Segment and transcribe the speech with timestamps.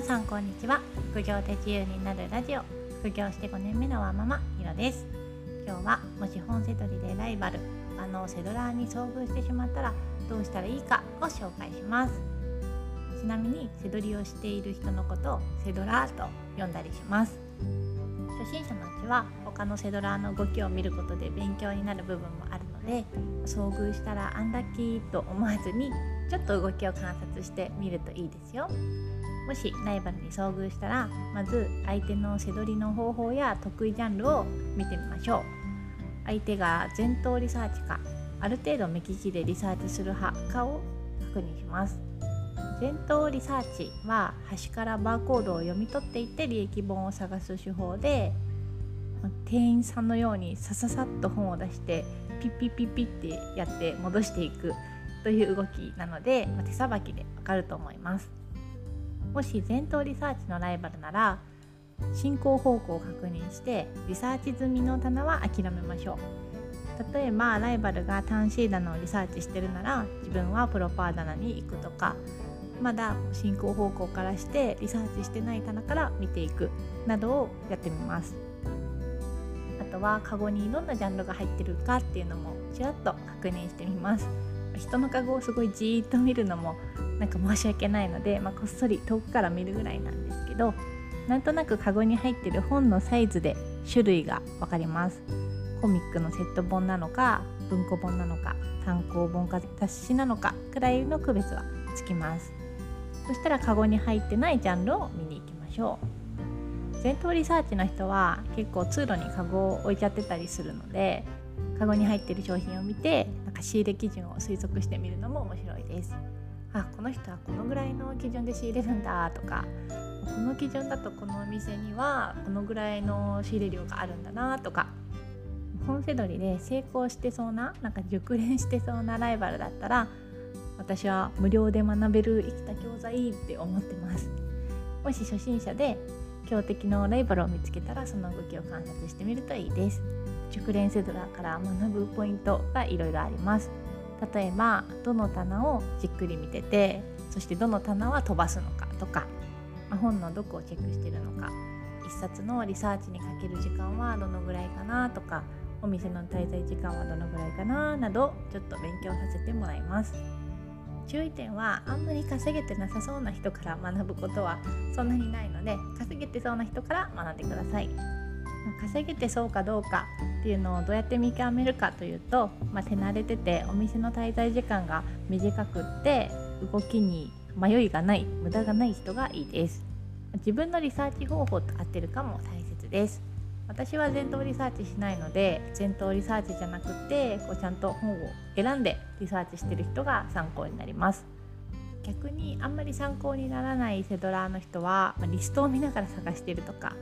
[0.00, 0.80] 皆さんこんにちは。
[1.10, 2.62] 副業で自由になるラジオ。
[3.00, 5.04] 副業して5年目のワーママひろです。
[5.66, 7.60] 今日はもし本セドリでライバル
[7.98, 9.92] あのセドラーに遭遇してしまったら
[10.30, 12.14] どうしたらいいかを紹介します。
[13.20, 16.24] ちなみにセドリをしている人のことをセドラーと
[16.56, 17.38] 呼んだりします。
[18.38, 23.04] 初心者のうちは他のセドラーの動きを見ることで勉強になる部分もあるので
[23.44, 25.90] 遭遇したらアンラッキーと思わずに
[26.30, 28.66] ちょっと動きを観察してみるといいですよ。
[29.46, 34.44] もしライバルに遭遇したらまず相手の背取りの方法や得意ジャンルを
[34.76, 35.42] 見てみましょう。
[36.26, 37.98] 相手が前頭リサーチか
[38.40, 40.80] ある程度目利きでリサーチする派かを
[41.34, 41.98] 確認します。
[42.80, 48.32] 前頭リサーチは端からバーコードを読み取っていって利益本を探す手法で
[49.44, 52.04] 店員さんのようにさささっと本を出して
[52.40, 54.72] ピッピッピッピッってやって戻していく
[55.22, 58.39] という動きなので、手さばきでわかると思います。
[59.32, 61.38] もし前頭リサーチのライバルなら
[62.14, 66.18] 進行方向を確認してリサーチ済みの棚は諦めましょう。
[67.14, 72.16] 例えばライバルが単 C 棚をリサーチしてるなら自分はプロパー棚に行くとか。
[72.80, 76.70] まだ進行方向からしてリサーチしてない棚から見ていく。
[77.06, 78.34] などをやってみます。
[79.80, 83.12] あとはカゴにどんなジャンルが入ってるかっていうのもちらっと
[83.42, 84.26] 確認してみます。
[84.76, 86.74] 人のカゴをすごいじーっと見るのも
[87.20, 90.74] なんか申し訳ないので、まあ、こっそり遠くから見るぐらいなんですけど
[91.28, 93.56] なんとなくカゴに入ってる本のサイズで
[93.88, 95.22] 種類が分かります。
[95.80, 101.62] コミックのセット本なのか文庫本なのか単行本か雑誌なのかくらいの区別は
[101.94, 102.52] つきます。
[103.26, 105.98] そしたらカゴに入ってないジャンルを見に行きましょ
[106.96, 107.02] う。
[107.02, 111.24] 前頭リサーチの人は結構通路にカゴを置いちゃってたりするので
[111.78, 116.14] カゴに入ってる商品を見てなんか仕入れ基準を推測してみるのも面白いです。
[116.72, 119.64] あこの人はこのぐらいの基準で仕入れるんだとか
[120.24, 124.86] この基準だとこのお店にはこのぐらいの仕入れ量があるんだなとか
[125.86, 130.06] 本セドリで成功してそうななんか熟練してそうなライバルだったら
[130.78, 134.30] 私は無料で学べる生きた教材って思ってます。
[135.04, 135.98] もし初心者で
[136.48, 140.00] 強敵のライバルを見つけたらその動きを観察してみるといいです。
[140.50, 143.70] 熟練セドラーから学ぶポイントがいろいろあります。
[144.32, 149.26] 例えばどの棚をじっくり見ててそしてどの棚は飛ばすのかとか、
[149.88, 151.50] ま、本のどこをチェックしてるのか
[152.06, 155.42] 一冊のリサーチにかける時間はどのぐらいかなとか
[155.82, 160.12] お店の滞在時間はどのぐらいかななどちょっと勉強させてもらいます。
[161.10, 164.60] 注意点はあんまり稼げてなさそうな人から学ぶことは
[164.94, 168.19] そんなにないので稼げてそうな人から学んでください。
[168.80, 170.06] 稼げてそうかどうか
[170.40, 176.30] っていうのをどうやって見極めるかというと、まあ、手慣れててお店の滞在時間が短くって
[176.72, 179.84] 動きに迷いがない無駄がない人がいいです。
[180.38, 183.20] 自分のリサーチ方法と合ってるかも大切です。
[183.66, 188.16] 私は前頭リサーチしないので前頭リサーチじゃなくてこうちゃんと本を
[188.56, 191.24] 選んでリサーチしてる人が参考になります。
[192.02, 196.96] 逆にあんまり参考にならないセドラーの人は、まあ、リストを見ながら探してるとか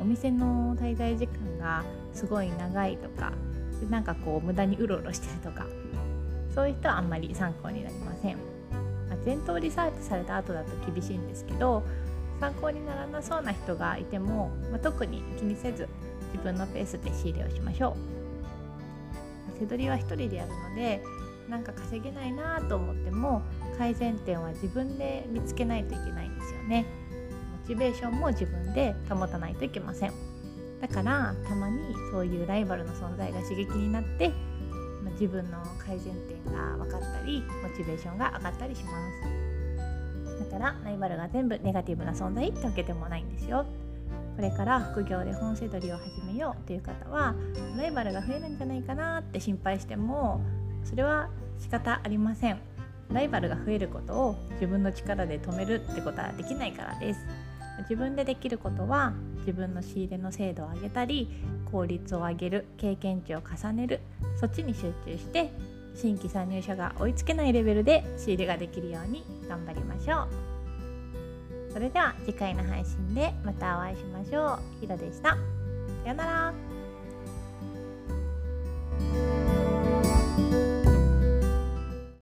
[0.00, 3.32] お店の滞在時間がすごい長いとか
[3.90, 5.66] なんかこう無駄にうろうろしてるとか
[6.54, 8.36] そういう人はあんまり参考になりません、
[9.08, 11.82] まあ、前頭リサーチされた後だと厳しいんですけど
[12.40, 15.88] 参考にならなそうな人がいても、まあ、特に気にせず
[16.32, 17.96] 自分のペースで仕入れをしましょ
[19.56, 21.02] う背取りは1人でやるので
[21.48, 23.42] なんか稼げないなと思っても
[23.78, 26.86] 改善点は自分で見つけないといけないんですよね。
[27.66, 30.12] チベーションも自分で保たないといけません。
[30.80, 31.78] だからたまに
[32.10, 34.32] そういうライバルの存在が刺激になって
[35.12, 38.90] 自分の改善点が分かったりモチベーションが上がったりしま
[40.38, 40.44] す。
[40.44, 43.64] だからライバルが全部ネガティブな存在ってわけでもないんですよ。
[44.36, 47.34] これから副業で本セドリを始めようという方は
[47.76, 50.40] ライバルが増えるんじゃないかなって心配しても
[50.82, 52.58] それは仕方ありません。
[53.12, 57.20] ライバルが増えることを自分の力で止めるってことはできないからです。
[57.80, 61.28] 自分でできることは自分の仕入れの精度を上げたり
[61.70, 64.00] 効率を上げる経験値を重ねる
[64.40, 65.50] そっちに集中して
[65.94, 70.28] 新規参入者が追いつけないレベルで仕入れができるように頑張りましょう。
[71.72, 74.58] それでは次回の配信でまたお会いしましょう。
[74.80, 75.30] ひろでした。
[75.30, 75.36] さ
[76.06, 76.54] ようなら。